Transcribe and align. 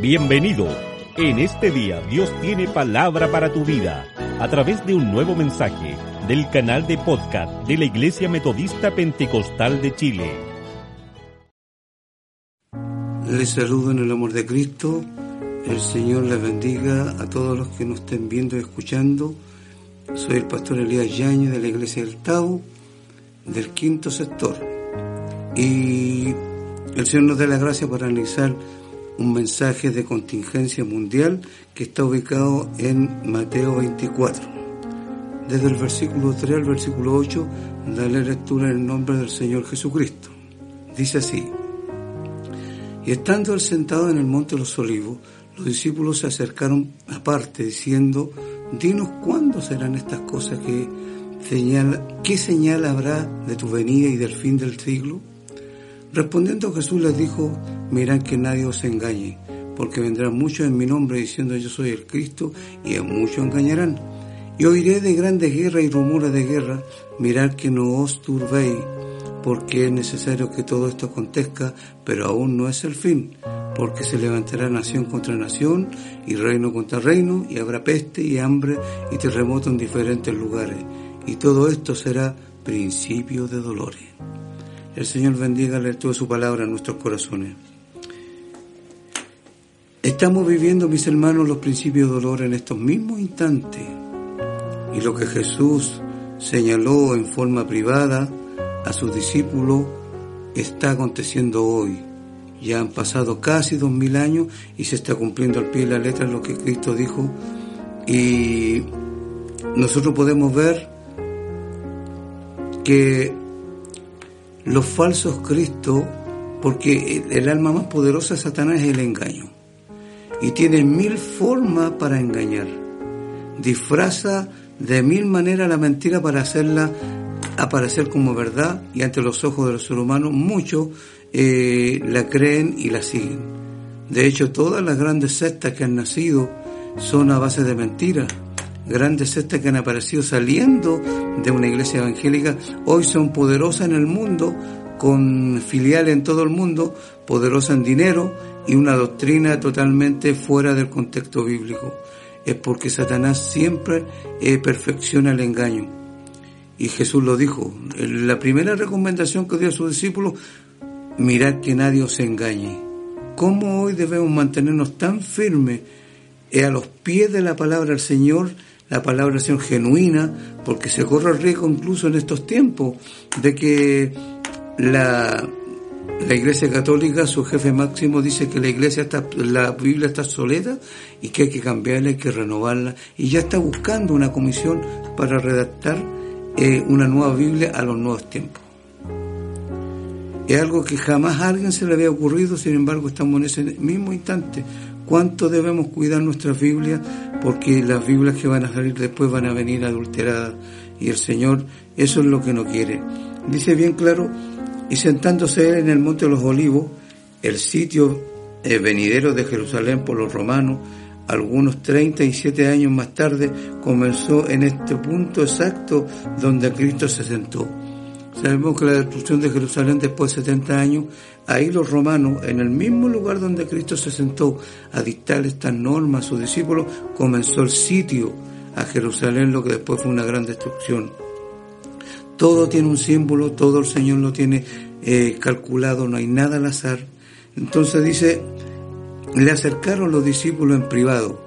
Bienvenido. 0.00 0.68
En 1.16 1.38
este 1.38 1.70
día 1.70 2.00
Dios 2.10 2.32
tiene 2.40 2.66
palabra 2.66 3.30
para 3.30 3.52
tu 3.52 3.64
vida 3.64 4.04
a 4.40 4.48
través 4.48 4.84
de 4.86 4.94
un 4.94 5.12
nuevo 5.12 5.36
mensaje 5.36 5.96
del 6.26 6.50
canal 6.50 6.86
de 6.86 6.98
podcast 6.98 7.66
de 7.68 7.78
la 7.78 7.84
Iglesia 7.84 8.28
Metodista 8.28 8.94
Pentecostal 8.94 9.80
de 9.80 9.94
Chile. 9.94 10.30
Les 13.28 13.50
saludo 13.50 13.92
en 13.92 13.98
el 14.00 14.10
amor 14.10 14.32
de 14.32 14.44
Cristo. 14.44 15.04
El 15.66 15.80
Señor 15.80 16.24
les 16.24 16.42
bendiga 16.42 17.10
a 17.20 17.30
todos 17.30 17.56
los 17.56 17.68
que 17.68 17.84
nos 17.84 18.00
estén 18.00 18.28
viendo 18.28 18.56
y 18.56 18.60
escuchando. 18.60 19.34
Soy 20.14 20.36
el 20.36 20.46
pastor 20.46 20.78
Elías 20.78 21.16
Yañez 21.16 21.52
de 21.52 21.60
la 21.60 21.68
Iglesia 21.68 22.04
del 22.04 22.16
Tau, 22.16 22.60
del 23.46 23.68
quinto 23.70 24.10
sector. 24.10 24.56
Y 25.54 26.34
el 26.96 27.06
Señor 27.06 27.24
nos 27.24 27.38
da 27.38 27.46
la 27.46 27.58
gracia 27.58 27.88
para 27.88 28.06
analizar 28.06 28.54
un 29.18 29.32
mensaje 29.32 29.90
de 29.90 30.04
contingencia 30.04 30.84
mundial 30.84 31.40
que 31.74 31.84
está 31.84 32.04
ubicado 32.04 32.70
en 32.78 33.30
Mateo 33.30 33.76
24. 33.76 34.44
Desde 35.48 35.68
el 35.68 35.76
versículo 35.76 36.34
3 36.34 36.56
al 36.56 36.64
versículo 36.64 37.14
8, 37.14 37.48
dale 37.96 38.22
lectura 38.22 38.70
en 38.70 38.78
el 38.78 38.86
nombre 38.86 39.16
del 39.16 39.28
Señor 39.28 39.66
Jesucristo. 39.66 40.28
Dice 40.96 41.18
así, 41.18 41.44
y 43.04 43.10
estando 43.10 43.52
él 43.52 43.60
sentado 43.60 44.08
en 44.08 44.18
el 44.18 44.26
monte 44.26 44.54
de 44.54 44.60
los 44.60 44.78
olivos, 44.78 45.18
los 45.56 45.66
discípulos 45.66 46.18
se 46.18 46.28
acercaron 46.28 46.92
aparte 47.08 47.64
diciendo, 47.64 48.30
dinos 48.78 49.08
cuándo 49.22 49.60
serán 49.60 49.94
estas 49.96 50.20
cosas 50.20 50.60
que 50.60 50.88
señala, 51.48 52.06
qué 52.22 52.38
señal 52.38 52.84
habrá 52.84 53.24
de 53.46 53.56
tu 53.56 53.68
venida 53.68 54.08
y 54.08 54.16
del 54.16 54.34
fin 54.34 54.56
del 54.56 54.78
siglo. 54.78 55.20
Respondiendo 56.12 56.74
Jesús 56.74 57.00
les 57.00 57.16
dijo, 57.16 57.50
mirad 57.90 58.20
que 58.20 58.36
nadie 58.36 58.66
os 58.66 58.84
engañe, 58.84 59.38
porque 59.74 60.02
vendrán 60.02 60.36
muchos 60.36 60.66
en 60.66 60.76
mi 60.76 60.84
nombre 60.84 61.18
diciendo 61.18 61.56
yo 61.56 61.70
soy 61.70 61.88
el 61.88 62.06
Cristo, 62.06 62.52
y 62.84 62.96
a 62.96 63.02
muchos 63.02 63.38
engañarán. 63.38 63.98
Y 64.58 64.66
oiré 64.66 65.00
de 65.00 65.14
grandes 65.14 65.54
guerras 65.54 65.82
y 65.82 65.88
rumores 65.88 66.30
de 66.30 66.44
guerra, 66.44 66.82
mirad 67.18 67.54
que 67.54 67.70
no 67.70 67.94
os 67.94 68.20
turbéis, 68.20 68.76
porque 69.42 69.86
es 69.86 69.92
necesario 69.92 70.50
que 70.50 70.64
todo 70.64 70.86
esto 70.86 71.06
acontezca, 71.06 71.74
pero 72.04 72.26
aún 72.26 72.58
no 72.58 72.68
es 72.68 72.84
el 72.84 72.94
fin, 72.94 73.38
porque 73.74 74.04
se 74.04 74.18
levantará 74.18 74.68
nación 74.68 75.06
contra 75.06 75.34
nación 75.34 75.88
y 76.26 76.34
reino 76.34 76.74
contra 76.74 77.00
reino, 77.00 77.46
y 77.48 77.58
habrá 77.58 77.82
peste 77.82 78.20
y 78.20 78.36
hambre 78.36 78.76
y 79.10 79.16
terremoto 79.16 79.70
en 79.70 79.78
diferentes 79.78 80.34
lugares, 80.34 80.84
y 81.26 81.36
todo 81.36 81.68
esto 81.68 81.94
será 81.94 82.36
principio 82.64 83.48
de 83.48 83.62
dolores. 83.62 84.04
El 84.94 85.06
Señor 85.06 85.36
bendiga 85.36 85.78
la 85.78 85.88
lectura 85.88 86.12
de 86.12 86.18
su 86.18 86.28
palabra 86.28 86.64
en 86.64 86.70
nuestros 86.70 86.98
corazones. 86.98 87.54
Estamos 90.02 90.46
viviendo, 90.46 90.86
mis 90.86 91.06
hermanos, 91.06 91.48
los 91.48 91.58
principios 91.58 92.08
de 92.08 92.14
dolor 92.14 92.42
en 92.42 92.52
estos 92.52 92.76
mismos 92.76 93.18
instantes. 93.18 93.82
Y 94.94 95.00
lo 95.00 95.14
que 95.14 95.26
Jesús 95.26 96.02
señaló 96.38 97.14
en 97.14 97.24
forma 97.24 97.66
privada 97.66 98.28
a 98.84 98.92
sus 98.92 99.14
discípulos 99.14 99.86
está 100.54 100.90
aconteciendo 100.90 101.64
hoy. 101.64 101.98
Ya 102.60 102.78
han 102.78 102.88
pasado 102.88 103.40
casi 103.40 103.78
dos 103.78 103.90
mil 103.90 104.14
años 104.16 104.48
y 104.76 104.84
se 104.84 104.96
está 104.96 105.14
cumpliendo 105.14 105.58
al 105.58 105.70
pie 105.70 105.86
de 105.86 105.92
la 105.92 105.98
letra 105.98 106.26
lo 106.26 106.42
que 106.42 106.54
Cristo 106.54 106.94
dijo. 106.94 107.30
Y 108.06 108.82
nosotros 109.74 110.12
podemos 110.12 110.54
ver 110.54 110.90
que 112.84 113.41
los 114.64 114.84
falsos 114.84 115.38
Cristos, 115.46 116.02
porque 116.60 117.24
el 117.30 117.48
alma 117.48 117.72
más 117.72 117.84
poderosa 117.84 118.34
de 118.34 118.40
Satanás 118.40 118.80
es 118.80 118.88
el 118.88 119.00
engaño. 119.00 119.50
Y 120.40 120.52
tiene 120.52 120.84
mil 120.84 121.18
formas 121.18 121.92
para 121.92 122.18
engañar. 122.18 122.66
Disfraza 123.58 124.48
de 124.78 125.02
mil 125.02 125.26
maneras 125.26 125.68
la 125.68 125.76
mentira 125.76 126.20
para 126.20 126.40
hacerla 126.40 126.90
aparecer 127.56 128.08
como 128.08 128.34
verdad 128.34 128.82
y 128.94 129.02
ante 129.02 129.20
los 129.22 129.44
ojos 129.44 129.66
de 129.66 129.72
los 129.74 129.84
seres 129.84 130.02
humanos 130.02 130.32
muchos 130.32 130.88
eh, 131.32 132.00
la 132.04 132.28
creen 132.28 132.74
y 132.76 132.90
la 132.90 133.02
siguen. 133.02 133.38
De 134.08 134.26
hecho, 134.26 134.52
todas 134.52 134.82
las 134.82 134.98
grandes 134.98 135.32
sectas 135.32 135.72
que 135.72 135.84
han 135.84 135.94
nacido 135.94 136.50
son 136.98 137.30
a 137.30 137.38
base 137.38 137.64
de 137.64 137.74
mentiras. 137.74 138.28
Grandes 138.86 139.30
sectas 139.30 139.60
que 139.60 139.68
han 139.68 139.76
aparecido 139.76 140.22
saliendo 140.22 141.00
de 141.42 141.50
una 141.50 141.68
iglesia 141.68 142.00
evangélica 142.00 142.56
hoy 142.84 143.04
son 143.04 143.32
poderosas 143.32 143.88
en 143.88 143.94
el 143.94 144.06
mundo, 144.06 144.54
con 144.98 145.60
filiales 145.60 146.12
en 146.12 146.24
todo 146.24 146.42
el 146.42 146.50
mundo, 146.50 146.94
poderosas 147.26 147.76
en 147.76 147.84
dinero 147.84 148.34
y 148.66 148.74
una 148.74 148.94
doctrina 148.94 149.58
totalmente 149.60 150.34
fuera 150.34 150.74
del 150.74 150.88
contexto 150.88 151.44
bíblico. 151.44 151.94
Es 152.44 152.56
porque 152.56 152.90
Satanás 152.90 153.52
siempre 153.52 154.04
eh, 154.40 154.58
perfecciona 154.58 155.30
el 155.30 155.40
engaño. 155.40 155.88
Y 156.78 156.88
Jesús 156.88 157.22
lo 157.22 157.36
dijo. 157.36 157.72
La 157.96 158.38
primera 158.40 158.74
recomendación 158.74 159.46
que 159.46 159.58
dio 159.58 159.68
a 159.68 159.72
sus 159.72 159.90
discípulos, 159.90 160.34
mirad 161.18 161.60
que 161.60 161.76
nadie 161.76 162.02
os 162.02 162.18
engañe. 162.18 162.80
¿Cómo 163.36 163.82
hoy 163.82 163.92
debemos 163.92 164.30
mantenernos 164.30 164.98
tan 164.98 165.20
firmes 165.20 165.80
a 166.60 166.70
los 166.70 166.86
pies 166.86 167.32
de 167.32 167.40
la 167.40 167.56
palabra 167.56 167.90
del 167.90 168.00
Señor, 168.00 168.50
la 168.88 169.02
palabra 169.02 169.38
Señor 169.38 169.62
genuina, 169.62 170.30
porque 170.64 170.88
se 170.88 171.04
corre 171.04 171.30
el 171.30 171.38
riesgo 171.38 171.68
incluso 171.68 172.08
en 172.08 172.14
estos 172.14 172.46
tiempos 172.46 172.96
de 173.40 173.54
que 173.54 174.12
la, 174.78 175.48
la 176.28 176.34
Iglesia 176.34 176.70
Católica, 176.70 177.26
su 177.26 177.44
jefe 177.44 177.72
máximo, 177.72 178.22
dice 178.22 178.48
que 178.48 178.60
la 178.60 178.68
Iglesia 178.68 179.04
está, 179.04 179.24
la 179.36 179.72
Biblia 179.72 180.08
está 180.08 180.22
obsoleta 180.22 180.78
y 181.20 181.28
que 181.28 181.44
hay 181.44 181.50
que 181.50 181.60
cambiarla, 181.60 182.10
hay 182.10 182.16
que 182.16 182.30
renovarla, 182.30 182.94
y 183.16 183.28
ya 183.28 183.40
está 183.40 183.58
buscando 183.58 184.14
una 184.14 184.32
comisión 184.32 184.80
para 185.16 185.38
redactar 185.38 186.02
eh, 186.56 186.84
una 186.86 187.08
nueva 187.08 187.34
Biblia 187.34 187.72
a 187.74 187.82
los 187.82 187.96
nuevos 187.96 188.28
tiempos. 188.28 188.62
Es 190.48 190.60
algo 190.60 190.84
que 190.84 190.98
jamás 190.98 191.40
a 191.40 191.48
alguien 191.48 191.72
se 191.72 191.86
le 191.86 191.94
había 191.94 192.10
ocurrido, 192.10 192.56
sin 192.56 192.74
embargo 192.74 193.08
estamos 193.08 193.40
en 193.40 193.46
ese 193.46 193.62
mismo 193.62 194.12
instante. 194.12 194.62
¿Cuánto 195.12 195.50
debemos 195.50 195.88
cuidar 195.88 196.22
nuestras 196.22 196.58
Biblias? 196.58 197.02
Porque 197.42 197.82
las 197.82 198.06
Biblias 198.06 198.34
que 198.36 198.48
van 198.48 198.64
a 198.64 198.72
salir 198.72 198.94
después 198.94 199.30
van 199.30 199.44
a 199.44 199.52
venir 199.52 199.84
adulteradas. 199.84 200.54
Y 200.98 201.10
el 201.10 201.18
Señor 201.18 201.66
eso 201.98 202.20
es 202.20 202.26
lo 202.26 202.40
que 202.40 202.54
no 202.54 202.64
quiere. 202.64 203.02
Dice 203.46 203.74
bien 203.74 203.92
claro, 203.92 204.30
y 204.88 204.96
sentándose 204.96 205.68
él 205.68 205.74
en 205.80 205.90
el 205.90 205.98
monte 205.98 206.24
de 206.24 206.30
los 206.30 206.42
olivos, 206.42 206.86
el 207.42 207.58
sitio 207.58 208.22
eh, 208.64 208.78
venidero 208.78 209.34
de 209.34 209.44
Jerusalén 209.44 210.02
por 210.02 210.16
los 210.16 210.32
romanos, 210.32 210.78
algunos 211.28 211.82
37 211.82 212.68
años 212.68 212.90
más 212.90 213.12
tarde 213.12 213.50
comenzó 213.82 214.48
en 214.48 214.62
este 214.62 214.96
punto 214.96 215.42
exacto 215.42 216.06
donde 216.40 216.72
Cristo 216.72 217.06
se 217.06 217.22
sentó. 217.22 217.68
Sabemos 218.40 218.78
que 218.78 218.86
la 218.86 218.92
destrucción 218.92 219.42
de 219.42 219.50
Jerusalén 219.50 219.98
después 219.98 220.34
de 220.34 220.42
70 220.42 220.80
años, 220.80 221.04
ahí 221.46 221.70
los 221.70 221.90
romanos, 221.90 222.42
en 222.44 222.60
el 222.60 222.70
mismo 222.70 223.08
lugar 223.08 223.40
donde 223.40 223.66
Cristo 223.66 223.96
se 223.96 224.10
sentó 224.10 224.58
a 224.92 225.02
dictar 225.02 225.44
estas 225.46 225.74
normas 225.74 226.24
a 226.24 226.28
sus 226.28 226.40
discípulos, 226.40 226.86
comenzó 227.16 227.62
el 227.62 227.70
sitio 227.70 228.32
a 228.76 228.84
Jerusalén, 228.84 229.52
lo 229.52 229.62
que 229.62 229.70
después 229.70 230.02
fue 230.02 230.10
una 230.10 230.24
gran 230.24 230.46
destrucción. 230.46 231.10
Todo 232.36 232.68
tiene 232.68 232.88
un 232.88 232.96
símbolo, 232.96 233.52
todo 233.52 233.80
el 233.80 233.86
Señor 233.86 234.18
lo 234.18 234.32
tiene 234.32 234.64
eh, 235.02 235.36
calculado, 235.38 236.08
no 236.08 236.16
hay 236.16 236.26
nada 236.26 236.56
al 236.56 236.66
azar. 236.66 237.00
Entonces 237.56 238.02
dice, 238.02 238.42
le 239.34 239.50
acercaron 239.50 240.10
los 240.10 240.24
discípulos 240.24 240.76
en 240.76 240.88
privado, 240.88 241.40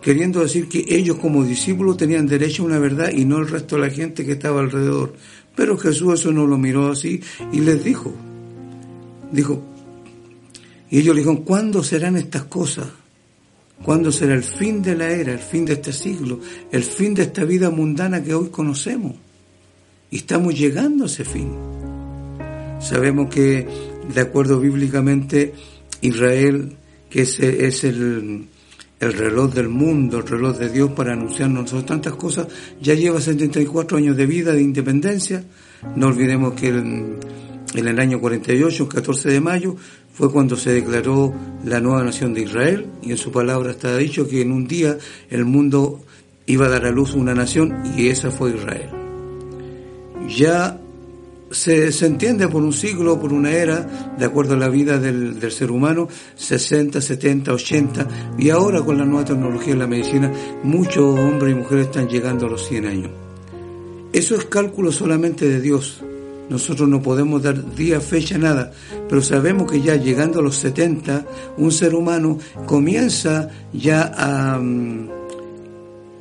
queriendo 0.00 0.40
decir 0.40 0.68
que 0.68 0.84
ellos 0.88 1.16
como 1.16 1.44
discípulos 1.44 1.96
tenían 1.96 2.26
derecho 2.26 2.62
a 2.62 2.66
una 2.66 2.78
verdad 2.78 3.10
y 3.12 3.24
no 3.24 3.38
el 3.38 3.48
resto 3.48 3.76
de 3.76 3.82
la 3.82 3.90
gente 3.90 4.24
que 4.24 4.32
estaba 4.32 4.60
alrededor. 4.60 5.14
Pero 5.56 5.76
Jesús 5.76 6.20
eso 6.20 6.32
no 6.32 6.46
lo 6.46 6.56
miró 6.56 6.90
así 6.90 7.20
y 7.52 7.60
les 7.60 7.82
dijo, 7.82 8.14
dijo, 9.32 9.62
y 10.90 10.98
ellos 10.98 11.14
le 11.14 11.20
dijeron, 11.20 11.44
¿cuándo 11.44 11.82
serán 11.82 12.16
estas 12.16 12.44
cosas? 12.44 12.86
¿Cuándo 13.82 14.12
será 14.12 14.34
el 14.34 14.42
fin 14.42 14.82
de 14.82 14.94
la 14.94 15.08
era, 15.10 15.32
el 15.32 15.38
fin 15.38 15.64
de 15.64 15.74
este 15.74 15.92
siglo, 15.92 16.40
el 16.70 16.82
fin 16.82 17.14
de 17.14 17.22
esta 17.22 17.44
vida 17.44 17.70
mundana 17.70 18.22
que 18.22 18.34
hoy 18.34 18.48
conocemos? 18.50 19.14
Y 20.10 20.16
estamos 20.16 20.58
llegando 20.58 21.04
a 21.04 21.06
ese 21.06 21.24
fin. 21.24 21.50
Sabemos 22.80 23.30
que, 23.30 23.66
de 24.12 24.20
acuerdo 24.20 24.58
bíblicamente, 24.60 25.54
Israel 26.02 26.76
que 27.10 27.22
es, 27.22 27.84
el, 27.84 28.46
el 29.00 29.12
reloj 29.12 29.52
del 29.52 29.68
mundo, 29.68 30.18
el 30.18 30.26
reloj 30.26 30.58
de 30.58 30.70
Dios 30.70 30.92
para 30.92 31.12
anunciarnos 31.12 31.84
tantas 31.84 32.14
cosas, 32.14 32.46
ya 32.80 32.94
lleva 32.94 33.20
74 33.20 33.98
años 33.98 34.16
de 34.16 34.26
vida, 34.26 34.52
de 34.52 34.62
independencia. 34.62 35.42
No 35.96 36.06
olvidemos 36.06 36.54
que 36.54 36.68
en, 36.68 37.18
en 37.74 37.86
el 37.86 38.00
año 38.00 38.20
48, 38.20 38.82
el 38.82 38.88
14 38.88 39.28
de 39.28 39.40
mayo, 39.40 39.76
fue 40.12 40.30
cuando 40.30 40.56
se 40.56 40.72
declaró 40.72 41.32
la 41.64 41.80
nueva 41.80 42.02
nación 42.02 42.34
de 42.34 42.42
Israel 42.42 42.86
y 43.02 43.10
en 43.12 43.16
su 43.16 43.30
palabra 43.30 43.70
está 43.70 43.96
dicho 43.96 44.28
que 44.28 44.42
en 44.42 44.52
un 44.52 44.66
día 44.66 44.98
el 45.30 45.44
mundo 45.44 46.00
iba 46.46 46.66
a 46.66 46.68
dar 46.68 46.86
a 46.86 46.90
luz 46.90 47.14
una 47.14 47.34
nación 47.34 47.82
y 47.96 48.08
esa 48.08 48.30
fue 48.30 48.50
Israel. 48.50 48.90
Ya 50.28 50.78
se, 51.50 51.88
entiende 52.06 52.48
por 52.48 52.62
un 52.62 52.72
siglo, 52.72 53.20
por 53.20 53.32
una 53.32 53.50
era, 53.50 54.14
de 54.18 54.24
acuerdo 54.24 54.54
a 54.54 54.56
la 54.56 54.68
vida 54.68 54.98
del, 54.98 55.40
del, 55.40 55.50
ser 55.50 55.70
humano, 55.70 56.08
60, 56.36 57.00
70, 57.00 57.52
80, 57.52 58.08
y 58.38 58.50
ahora 58.50 58.82
con 58.82 58.98
la 58.98 59.04
nueva 59.04 59.24
tecnología 59.24 59.74
de 59.74 59.80
la 59.80 59.86
medicina, 59.86 60.32
muchos 60.62 61.18
hombres 61.18 61.52
y 61.52 61.58
mujeres 61.58 61.86
están 61.86 62.08
llegando 62.08 62.46
a 62.46 62.50
los 62.50 62.66
100 62.66 62.86
años. 62.86 63.10
Eso 64.12 64.34
es 64.34 64.44
cálculo 64.46 64.92
solamente 64.92 65.48
de 65.48 65.60
Dios. 65.60 66.02
Nosotros 66.50 66.88
no 66.88 67.00
podemos 67.00 67.42
dar 67.42 67.74
día, 67.76 68.00
fecha, 68.00 68.36
nada, 68.36 68.72
pero 69.08 69.22
sabemos 69.22 69.70
que 69.70 69.80
ya 69.80 69.94
llegando 69.94 70.40
a 70.40 70.42
los 70.42 70.56
70, 70.56 71.24
un 71.56 71.70
ser 71.70 71.94
humano 71.94 72.38
comienza 72.66 73.48
ya 73.72 74.12
a, 74.14 74.58
mm, 74.58 75.08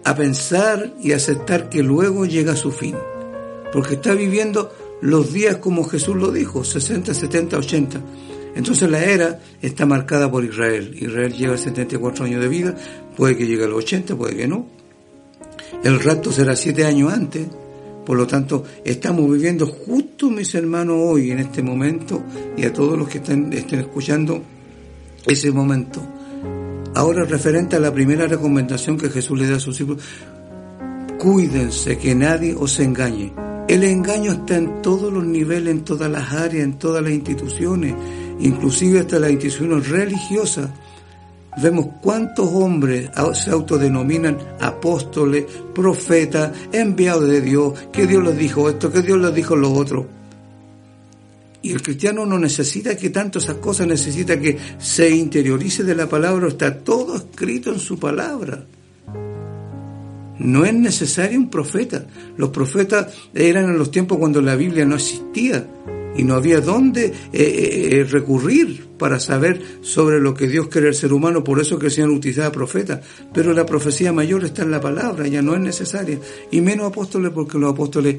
a 0.06 0.16
pensar 0.16 0.94
y 1.02 1.14
aceptar 1.14 1.68
que 1.68 1.82
luego 1.82 2.28
llega 2.28 2.56
su 2.56 2.72
fin, 2.72 2.96
porque 3.74 3.96
está 3.96 4.14
viviendo 4.14 4.72
los 5.02 5.34
días 5.34 5.58
como 5.58 5.84
Jesús 5.84 6.16
lo 6.16 6.32
dijo, 6.32 6.64
60, 6.64 7.12
70, 7.14 7.58
80. 7.58 8.02
Entonces 8.56 8.90
la 8.90 9.04
era 9.04 9.40
está 9.62 9.86
marcada 9.86 10.30
por 10.30 10.44
Israel. 10.44 10.96
Israel 11.00 11.34
lleva 11.34 11.58
74 11.58 12.26
años 12.26 12.42
de 12.42 12.48
vida, 12.48 12.76
puede 13.16 13.36
que 13.36 13.48
llegue 13.48 13.64
a 13.64 13.68
los 13.68 13.80
80, 13.80 14.16
puede 14.16 14.36
que 14.36 14.48
no. 14.48 14.68
El 15.84 16.00
rapto 16.00 16.32
será 16.32 16.56
7 16.56 16.86
años 16.86 17.12
antes. 17.12 17.48
Por 18.10 18.18
lo 18.18 18.26
tanto, 18.26 18.64
estamos 18.84 19.32
viviendo 19.32 19.68
justo, 19.68 20.32
mis 20.32 20.56
hermanos, 20.56 20.96
hoy, 21.00 21.30
en 21.30 21.38
este 21.38 21.62
momento, 21.62 22.24
y 22.58 22.66
a 22.66 22.74
todos 22.74 22.98
los 22.98 23.08
que 23.08 23.20
estén, 23.20 23.54
estén 23.54 23.82
escuchando, 23.82 24.42
ese 25.28 25.52
momento. 25.52 26.02
Ahora, 26.96 27.24
referente 27.24 27.76
a 27.76 27.80
la 27.80 27.94
primera 27.94 28.26
recomendación 28.26 28.98
que 28.98 29.12
Jesús 29.12 29.38
le 29.38 29.48
da 29.48 29.58
a 29.58 29.60
sus 29.60 29.76
discípulos, 29.76 30.04
cuídense 31.20 32.00
que 32.00 32.16
nadie 32.16 32.56
os 32.58 32.80
engañe. 32.80 33.32
El 33.68 33.84
engaño 33.84 34.32
está 34.32 34.58
en 34.58 34.82
todos 34.82 35.14
los 35.14 35.24
niveles, 35.24 35.72
en 35.72 35.84
todas 35.84 36.10
las 36.10 36.34
áreas, 36.34 36.64
en 36.64 36.80
todas 36.80 37.04
las 37.04 37.12
instituciones, 37.12 37.94
inclusive 38.40 39.02
hasta 39.02 39.20
las 39.20 39.30
instituciones 39.30 39.88
religiosas. 39.88 40.68
Vemos 41.62 41.88
cuántos 42.02 42.48
hombres 42.54 43.10
se 43.34 43.52
autodenominan 43.52 44.38
apóstoles, 44.60 45.46
profetas, 45.76 46.52
enviados 46.72 47.28
de 47.28 47.42
Dios, 47.42 47.74
que 47.92 48.08
Dios 48.08 48.24
les 48.24 48.38
dijo 48.38 48.70
esto, 48.70 48.92
que 48.92 49.02
Dios 49.02 49.20
les 49.20 49.34
dijo 49.34 49.56
lo 49.56 49.74
otro. 49.74 50.08
Y 51.62 51.74
el 51.74 51.82
cristiano 51.82 52.26
no 52.26 52.40
necesita 52.40 52.96
que 52.96 53.10
tanto 53.10 53.40
esas 53.40 53.58
cosas, 53.58 53.88
necesita 53.88 54.40
que 54.40 54.58
se 54.78 55.10
interiorice 55.10 55.84
de 55.84 55.96
la 55.96 56.08
palabra, 56.08 56.48
está 56.48 56.78
todo 56.78 57.18
escrito 57.18 57.74
en 57.74 57.80
su 57.80 58.00
palabra. 58.00 58.64
No 60.38 60.64
es 60.64 60.74
necesario 60.74 61.38
un 61.38 61.50
profeta. 61.50 62.06
Los 62.38 62.52
profetas 62.52 63.08
eran 63.34 63.66
en 63.66 63.78
los 63.78 63.92
tiempos 63.92 64.18
cuando 64.18 64.42
la 64.42 64.56
Biblia 64.56 64.86
no 64.86 64.96
existía 64.96 65.66
y 66.16 66.24
no 66.24 66.36
había 66.36 66.62
dónde 66.62 67.06
eh, 67.06 67.90
eh, 67.92 68.04
recurrir 68.10 68.88
para 68.98 69.20
saber 69.20 69.62
sobre 69.82 70.20
lo 70.20 70.34
que 70.34 70.48
Dios 70.48 70.68
quiere 70.68 70.90
el 70.90 70.96
ser 70.96 71.14
humano, 71.14 71.44
por 71.44 71.60
eso 71.60 71.80
que 71.80 71.88
el 71.88 71.92
Señor 71.92 72.52
profetas. 72.52 73.02
Pero 73.34 73.54
la 73.54 73.66
profecía 73.66 74.12
mayor 74.12 74.44
está 74.44 74.64
en 74.64 74.72
la 74.72 74.82
palabra, 74.82 75.28
ya 75.28 75.42
no 75.42 75.54
es 75.54 75.62
necesaria. 75.62 76.20
Y 76.52 76.62
menos 76.62 76.88
apóstoles 76.88 77.32
porque 77.34 77.58
los 77.58 77.72
apóstoles 77.72 78.18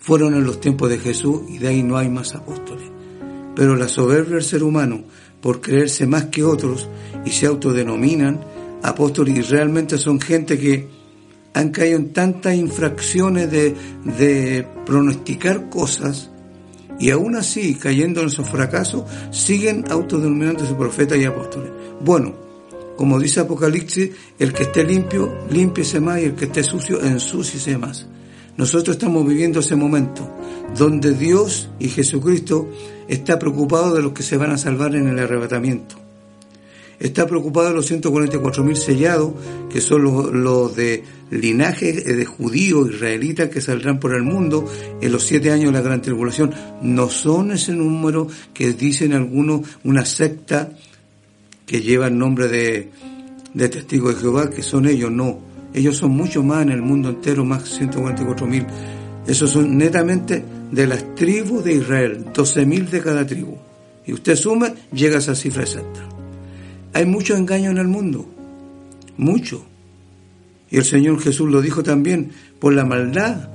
fueron 0.00 0.34
en 0.34 0.44
los 0.44 0.60
tiempos 0.60 0.90
de 0.90 0.98
Jesús 0.98 1.42
y 1.48 1.58
de 1.58 1.68
ahí 1.68 1.82
no 1.82 1.96
hay 1.96 2.10
más 2.10 2.34
apóstoles. 2.34 2.84
Pero 3.56 3.76
la 3.76 3.88
soberbia 3.88 4.34
del 4.34 4.44
ser 4.44 4.62
humano, 4.62 5.04
por 5.40 5.60
creerse 5.60 6.06
más 6.06 6.26
que 6.26 6.44
otros 6.44 6.88
y 7.24 7.30
se 7.30 7.46
autodenominan 7.46 8.40
apóstoles 8.82 9.38
y 9.38 9.42
realmente 9.42 9.96
son 9.96 10.20
gente 10.20 10.58
que 10.58 10.88
han 11.54 11.70
caído 11.70 11.98
en 11.98 12.12
tantas 12.12 12.54
infracciones 12.54 13.50
de, 13.50 13.74
de 14.04 14.66
pronosticar 14.84 15.70
cosas 15.70 16.30
y 16.98 17.10
aún 17.10 17.36
así, 17.36 17.74
cayendo 17.74 18.20
en 18.20 18.28
esos 18.28 18.48
fracasos, 18.48 19.04
siguen 19.30 19.84
autodenominando 19.90 20.64
profetas 20.76 21.18
y 21.18 21.24
apóstoles. 21.24 21.70
Bueno, 22.00 22.34
como 22.96 23.18
dice 23.18 23.40
Apocalipsis, 23.40 24.10
el 24.38 24.52
que 24.52 24.64
esté 24.64 24.84
limpio, 24.84 25.36
límpiese 25.50 26.00
más 26.00 26.20
y 26.20 26.24
el 26.24 26.34
que 26.34 26.44
esté 26.44 26.62
sucio, 26.62 27.02
ensúciese 27.02 27.76
más. 27.76 28.06
Nosotros 28.56 28.96
estamos 28.96 29.26
viviendo 29.26 29.60
ese 29.60 29.74
momento 29.74 30.30
donde 30.76 31.12
Dios 31.12 31.70
y 31.80 31.88
Jesucristo 31.88 32.68
está 33.08 33.38
preocupado 33.38 33.94
de 33.94 34.02
los 34.02 34.12
que 34.12 34.22
se 34.22 34.36
van 34.36 34.52
a 34.52 34.58
salvar 34.58 34.94
en 34.94 35.08
el 35.08 35.18
arrebatamiento. 35.18 36.03
Está 36.98 37.26
preocupado 37.26 37.68
de 37.68 37.74
los 37.74 37.90
144.000 37.90 38.74
sellados, 38.74 39.32
que 39.70 39.80
son 39.80 40.02
los, 40.02 40.76
de 40.76 41.04
linaje 41.30 41.92
de 41.92 42.24
judíos 42.24 42.90
israelitas 42.90 43.48
que 43.48 43.60
saldrán 43.60 43.98
por 43.98 44.14
el 44.14 44.22
mundo 44.22 44.64
en 45.00 45.12
los 45.12 45.24
siete 45.24 45.50
años 45.50 45.66
de 45.66 45.78
la 45.78 45.82
gran 45.82 46.00
tribulación. 46.02 46.52
No 46.82 47.08
son 47.08 47.52
ese 47.52 47.72
número 47.72 48.28
que 48.52 48.72
dicen 48.72 49.12
algunos 49.12 49.62
una 49.82 50.04
secta 50.04 50.70
que 51.66 51.80
lleva 51.80 52.06
el 52.06 52.18
nombre 52.18 52.48
de, 52.48 52.90
de 53.54 53.68
testigos 53.68 54.14
de 54.14 54.20
Jehová, 54.20 54.50
que 54.50 54.62
son 54.62 54.86
ellos, 54.86 55.10
no. 55.10 55.40
Ellos 55.72 55.96
son 55.96 56.12
mucho 56.12 56.42
más 56.42 56.62
en 56.62 56.70
el 56.70 56.82
mundo 56.82 57.08
entero, 57.08 57.44
más 57.44 57.80
144.000. 57.80 58.66
Esos 59.26 59.50
son 59.50 59.76
netamente 59.76 60.44
de 60.70 60.86
las 60.86 61.14
tribus 61.14 61.64
de 61.64 61.74
Israel, 61.74 62.26
12.000 62.32 62.88
de 62.90 63.00
cada 63.00 63.26
tribu. 63.26 63.56
Y 64.06 64.12
usted 64.12 64.36
suma, 64.36 64.72
llega 64.92 65.16
a 65.16 65.18
esa 65.18 65.34
cifra 65.34 65.62
exacta. 65.62 66.13
Hay 66.94 67.06
mucho 67.06 67.36
engaño 67.36 67.72
en 67.72 67.78
el 67.78 67.88
mundo, 67.88 68.24
mucho. 69.16 69.66
Y 70.70 70.76
el 70.76 70.84
Señor 70.84 71.20
Jesús 71.20 71.50
lo 71.50 71.60
dijo 71.60 71.82
también, 71.82 72.30
por 72.60 72.72
la 72.72 72.84
maldad 72.84 73.48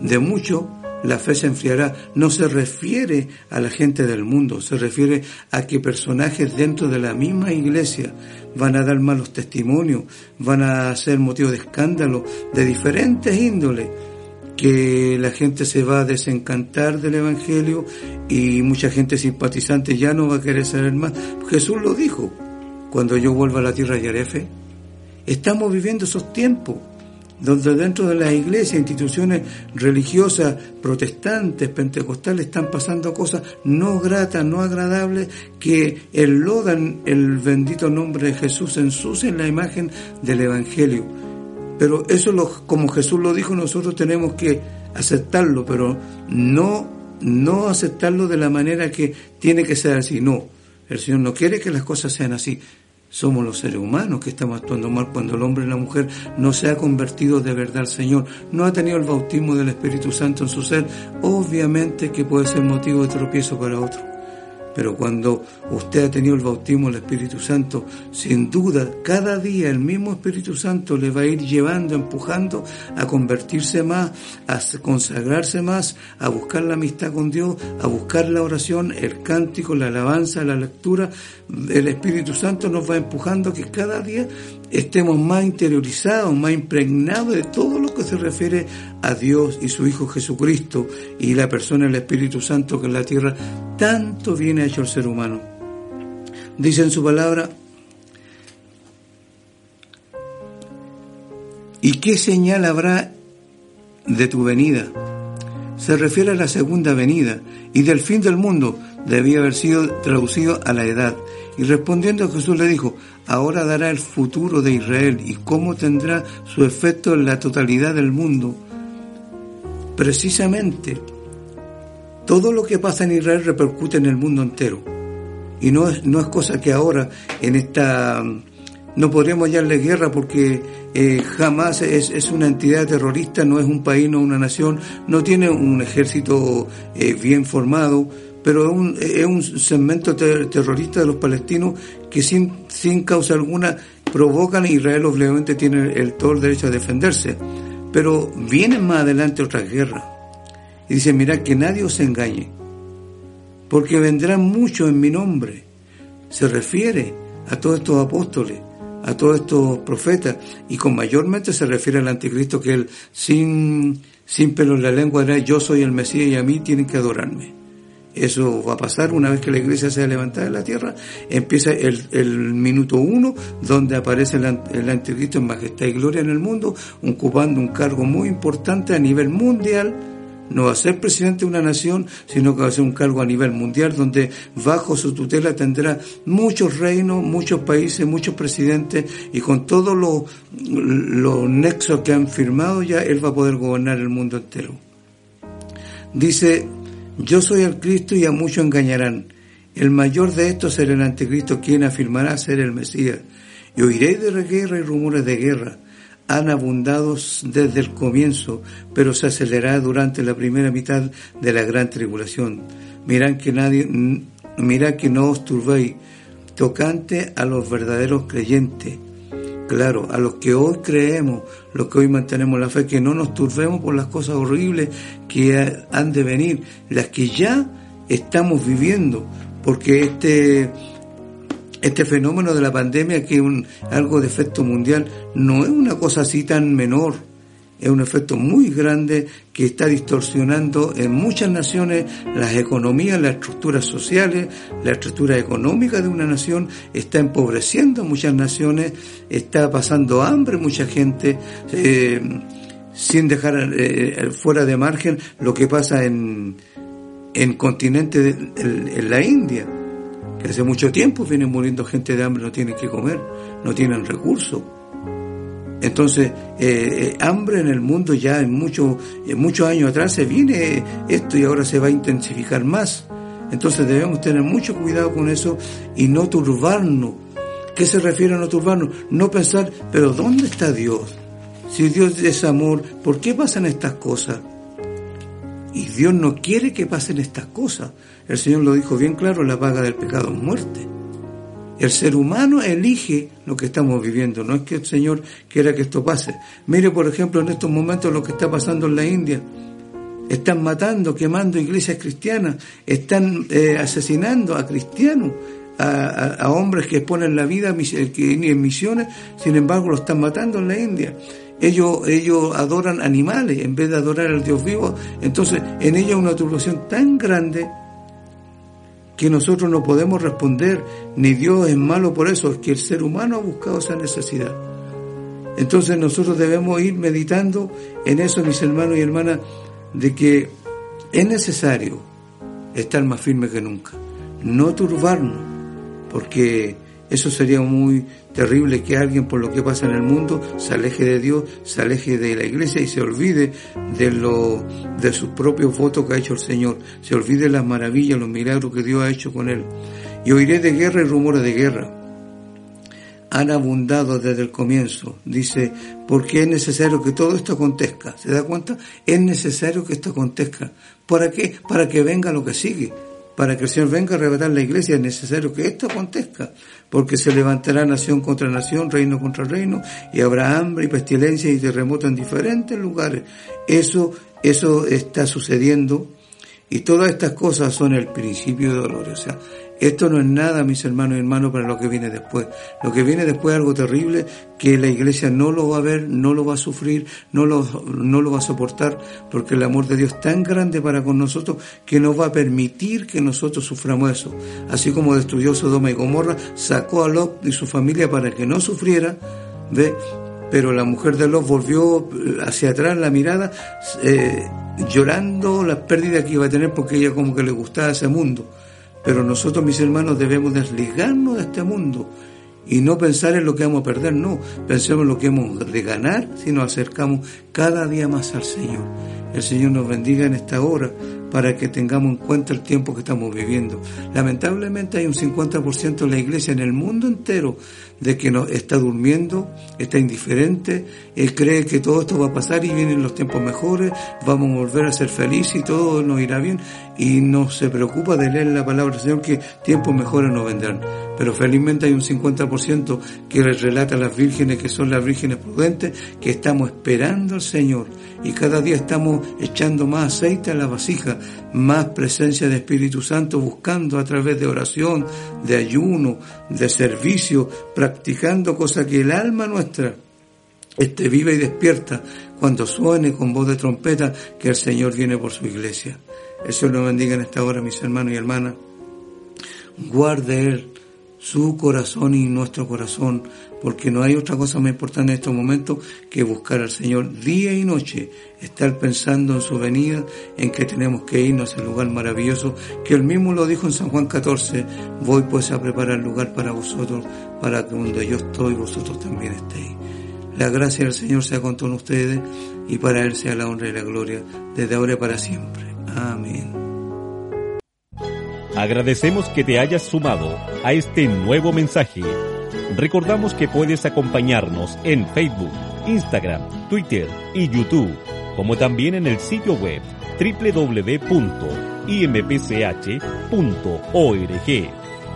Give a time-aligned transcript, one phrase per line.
[0.00, 0.68] de mucho,
[1.02, 1.94] la fe se enfriará.
[2.14, 7.00] No se refiere a la gente del mundo, se refiere a que personajes dentro de
[7.00, 8.14] la misma iglesia
[8.54, 10.04] van a dar malos testimonios,
[10.38, 12.24] van a ser motivo de escándalo
[12.54, 13.88] de diferentes índoles,
[14.56, 17.84] que la gente se va a desencantar del Evangelio
[18.28, 21.12] y mucha gente simpatizante ya no va a querer saber más.
[21.48, 22.30] Jesús lo dijo,
[22.90, 24.46] cuando yo vuelva a la tierra de Arefe.
[25.26, 26.76] Estamos viviendo esos tiempos
[27.40, 29.42] donde dentro de las iglesias, instituciones
[29.74, 35.28] religiosas, protestantes, pentecostales, están pasando cosas no gratas, no agradables,
[35.58, 39.90] que enlodan el bendito nombre de Jesús, ensucian la imagen
[40.22, 41.06] del Evangelio.
[41.78, 44.60] Pero eso, lo, como Jesús lo dijo, nosotros tenemos que
[44.94, 45.96] aceptarlo, pero
[46.28, 50.44] no, no aceptarlo de la manera que tiene que ser así, no.
[50.90, 52.60] El Señor no quiere que las cosas sean así.
[53.10, 56.52] Somos los seres humanos que estamos actuando mal cuando el hombre y la mujer no
[56.52, 60.44] se ha convertido de verdad al Señor, no ha tenido el bautismo del Espíritu Santo
[60.44, 60.86] en su ser,
[61.20, 64.09] obviamente que puede ser motivo de tropiezo para otro.
[64.74, 69.78] Pero cuando usted ha tenido el bautismo del Espíritu Santo, sin duda, cada día el
[69.78, 72.64] mismo Espíritu Santo le va a ir llevando, empujando
[72.96, 74.12] a convertirse más,
[74.46, 79.74] a consagrarse más, a buscar la amistad con Dios, a buscar la oración, el cántico,
[79.74, 81.10] la alabanza, la lectura.
[81.68, 84.28] El Espíritu Santo nos va empujando que cada día
[84.70, 88.66] estemos más interiorizados, más impregnados de todo lo que se refiere
[89.02, 90.86] a Dios y su Hijo Jesucristo
[91.18, 93.34] y la persona del Espíritu Santo que en la tierra
[93.76, 95.40] tanto viene hecho el ser humano.
[96.56, 97.50] Dice en su palabra,
[101.80, 103.12] ¿y qué señal habrá
[104.06, 104.86] de tu venida?
[105.78, 107.40] Se refiere a la segunda venida
[107.72, 111.16] y del fin del mundo debía haber sido traducido a la edad.
[111.56, 112.89] Y respondiendo Jesús le dijo,
[113.30, 118.10] ahora dará el futuro de Israel y cómo tendrá su efecto en la totalidad del
[118.10, 118.56] mundo.
[119.96, 121.00] Precisamente,
[122.26, 124.80] todo lo que pasa en Israel repercute en el mundo entero.
[125.60, 127.08] Y no es, no es cosa que ahora,
[127.40, 128.20] en esta,
[128.96, 130.60] no podríamos llamarle guerra porque
[130.92, 135.22] eh, jamás es, es, una entidad terrorista, no es un país, no una nación, no
[135.22, 138.08] tiene un ejército eh, bien formado,
[138.42, 141.78] pero es un, segmento terrorista de los palestinos
[142.10, 143.76] que sin, sin causa alguna
[144.12, 147.36] provocan e Israel obviamente tiene el, todo el derecho a defenderse.
[147.92, 150.04] Pero vienen más adelante otras guerras.
[150.88, 152.60] Y dice, mira, que nadie os engañe
[153.70, 155.62] porque vendrán muchos en mi nombre.
[156.28, 157.14] Se refiere
[157.48, 158.60] a todos estos apóstoles,
[159.04, 160.36] a todos estos profetas,
[160.68, 165.24] y con mayormente se refiere al anticristo que él sin, sin pelo en la lengua
[165.24, 167.59] dirá yo soy el Mesías y a mí tienen que adorarme.
[168.20, 170.94] Eso va a pasar una vez que la iglesia sea levantada en la tierra.
[171.30, 176.74] Empieza el, minuto uno, donde aparece el, anticristo en majestad y gloria en el mundo,
[177.02, 179.94] ocupando un cargo muy importante a nivel mundial
[180.50, 183.22] no va a ser presidente de una nación, sino que va a ser un cargo
[183.22, 189.40] a nivel mundial donde bajo su tutela tendrá muchos reinos, muchos países, muchos presidentes y
[189.40, 190.24] con todos los,
[190.60, 194.74] los nexos que han firmado ya él va a poder gobernar el mundo entero.
[196.12, 196.66] Dice,
[197.18, 199.32] yo soy el Cristo y a muchos engañarán.
[199.74, 203.18] El mayor de estos será el anticristo, quien afirmará ser el Mesías.
[203.76, 205.78] Y oiréis de guerra y rumores de guerra
[206.30, 208.62] han abundado desde el comienzo,
[208.94, 212.62] pero se acelerará durante la primera mitad de la gran tribulación.
[213.04, 213.88] Mirad que nadie,
[214.56, 215.96] mirad que no os turbéis,
[216.54, 218.96] tocante a los verdaderos creyentes.
[219.70, 221.42] Claro, a los que hoy creemos,
[221.74, 224.88] los que hoy mantenemos la fe, que no nos turbemos por las cosas horribles
[225.28, 227.70] que han de venir, las que ya
[228.08, 229.24] estamos viviendo,
[229.62, 230.72] porque este
[231.82, 235.96] este fenómeno de la pandemia, que es un, algo de efecto mundial, no es una
[236.00, 237.14] cosa así tan menor,
[237.80, 243.84] es un efecto muy grande que está distorsionando en muchas naciones las economías, las estructuras
[243.84, 244.48] sociales,
[244.84, 248.92] la estructura económica de una nación, está empobreciendo muchas naciones,
[249.28, 251.38] está pasando hambre mucha gente,
[251.72, 252.20] eh,
[252.92, 256.56] sin dejar eh, fuera de margen lo que pasa en,
[257.32, 259.66] en continente en la India
[260.40, 263.20] que hace mucho tiempo vienen muriendo gente de hambre, no tienen que comer,
[263.64, 264.62] no tienen recursos.
[265.82, 270.24] Entonces, eh, eh, hambre en el mundo ya en, mucho, en muchos años atrás se
[270.24, 273.04] viene esto y ahora se va a intensificar más.
[273.50, 275.56] Entonces debemos tener mucho cuidado con eso
[275.96, 277.14] y no turbarnos.
[277.74, 278.90] ¿Qué se refiere a no turbarnos?
[279.10, 281.14] No pensar, pero ¿dónde está Dios?
[281.70, 284.40] Si Dios es amor, ¿por qué pasan estas cosas?
[285.72, 287.92] Y Dios no quiere que pasen estas cosas.
[288.28, 290.99] El Señor lo dijo bien claro, la paga del pecado es muerte.
[291.80, 295.80] El ser humano elige lo que estamos viviendo, no es que el Señor quiera que
[295.82, 296.34] esto pase.
[296.66, 299.40] Mire, por ejemplo, en estos momentos lo que está pasando en la India.
[300.28, 302.56] Están matando, quemando iglesias cristianas,
[302.86, 305.32] están eh, asesinando a cristianos,
[305.78, 309.08] a, hombres que exponen la vida en misiones,
[309.42, 311.16] sin embargo lo están matando en la India.
[311.58, 314.94] Ellos, ellos adoran animales en vez de adorar al Dios vivo.
[315.22, 317.66] Entonces, en ella una turbación tan grande
[319.20, 320.82] que nosotros no podemos responder,
[321.14, 324.56] ni Dios es malo por eso, es que el ser humano ha buscado esa necesidad.
[325.58, 327.70] Entonces nosotros debemos ir meditando
[328.06, 329.40] en eso, mis hermanos y hermanas,
[329.92, 330.48] de que
[331.12, 332.00] es necesario
[332.74, 333.92] estar más firme que nunca,
[334.42, 335.36] no turbarnos,
[336.10, 336.76] porque
[337.10, 341.04] eso sería muy terrible que alguien por lo que pasa en el mundo se aleje
[341.04, 343.52] de Dios, se aleje de la iglesia y se olvide
[343.98, 344.64] de lo,
[345.00, 348.72] de sus propios votos que ha hecho el Señor, se olvide las maravillas, los milagros
[348.72, 349.64] que Dios ha hecho con él.
[350.24, 351.96] Y oiré de guerra y rumores de guerra.
[353.32, 355.72] Han abundado desde el comienzo, dice,
[356.06, 358.16] porque es necesario que todo esto acontezca.
[358.18, 358.76] ¿Se da cuenta?
[359.06, 360.72] Es necesario que esto acontezca.
[361.06, 361.56] ¿Para qué?
[361.68, 362.92] Para que venga lo que sigue
[363.40, 366.52] para que el Señor venga a arrebatar la iglesia es necesario que esto acontezca,
[366.90, 369.80] porque se levantará nación contra nación, reino contra reino,
[370.12, 373.22] y habrá hambre y pestilencia y terremoto en diferentes lugares.
[373.66, 376.06] Eso, eso está sucediendo
[376.72, 379.08] Y todas estas cosas son el principio de dolor.
[379.08, 379.36] O sea,
[379.80, 382.46] esto no es nada, mis hermanos y hermanos, para lo que viene después.
[382.84, 384.24] Lo que viene después es algo terrible
[384.56, 387.66] que la iglesia no lo va a ver, no lo va a sufrir, no lo,
[387.86, 388.98] no lo va a soportar,
[389.30, 392.32] porque el amor de Dios es tan grande para con nosotros que nos va a
[392.32, 394.32] permitir que nosotros suframos eso.
[394.68, 398.60] Así como destruyó Sodoma y Gomorra, sacó a Lot y su familia para que no
[398.60, 399.16] sufriera,
[399.72, 399.94] ¿ve?
[400.50, 402.08] Pero la mujer de Lot volvió
[402.44, 403.50] hacia atrás la mirada,
[404.02, 404.46] eh,
[404.88, 408.48] llorando la pérdida que iba a tener porque ella como que le gustaba ese mundo.
[409.04, 412.08] Pero nosotros, mis hermanos, debemos desligarnos de este mundo
[412.66, 415.72] y no pensar en lo que vamos a perder, no, pensemos en lo que hemos
[415.72, 418.84] de ganar si nos acercamos cada día más al Señor.
[419.34, 420.90] El Señor nos bendiga en esta hora
[421.30, 423.80] para que tengamos en cuenta el tiempo que estamos viviendo.
[424.14, 427.56] Lamentablemente hay un 50% de la iglesia en el mundo entero
[428.00, 432.64] de que no, está durmiendo, está indiferente, él cree que todo esto va a pasar
[432.64, 433.92] y vienen los tiempos mejores,
[434.26, 436.58] vamos a volver a ser felices y todo nos irá bien
[436.96, 440.80] y no se preocupa de leer la palabra del Señor que tiempos mejores no vendrán.
[441.16, 445.92] Pero felizmente hay un 50% que relata a las vírgenes que son las vírgenes prudentes
[446.18, 447.88] que estamos esperando al Señor
[448.22, 451.18] y cada día estamos echando más aceite a la vasija,
[451.52, 455.06] más presencia de Espíritu Santo buscando a través de oración,
[455.44, 457.48] de ayuno, de servicio,
[458.56, 459.94] cosas que el alma nuestra
[460.76, 462.02] esté viva y despierta
[462.38, 465.98] cuando suene con voz de trompeta que el Señor viene por su iglesia.
[466.46, 468.54] Señor nos bendiga en esta hora, mis hermanos y hermanas.
[469.76, 470.79] Guarde Él
[471.20, 473.24] su corazón y nuestro corazón,
[473.60, 477.52] porque no hay otra cosa más importante en estos momentos que buscar al Señor día
[477.52, 478.10] y noche,
[478.40, 480.04] estar pensando en su venida,
[480.38, 483.90] en que tenemos que irnos al lugar maravilloso, que él mismo lo dijo en San
[483.90, 484.64] Juan 14,
[485.02, 487.04] voy pues a preparar lugar para vosotros,
[487.40, 489.76] para que donde yo estoy, vosotros también estéis.
[490.38, 492.18] La gracia del Señor sea con todos ustedes
[492.66, 494.22] y para Él sea la honra y la gloria
[494.56, 495.64] desde ahora y para siempre.
[495.94, 496.49] Amén.
[498.60, 502.02] Agradecemos que te hayas sumado a este nuevo mensaje.
[502.76, 505.50] Recordamos que puedes acompañarnos en Facebook,
[505.86, 507.96] Instagram, Twitter y YouTube,
[508.36, 509.80] como también en el sitio web
[510.20, 511.20] www.impch.org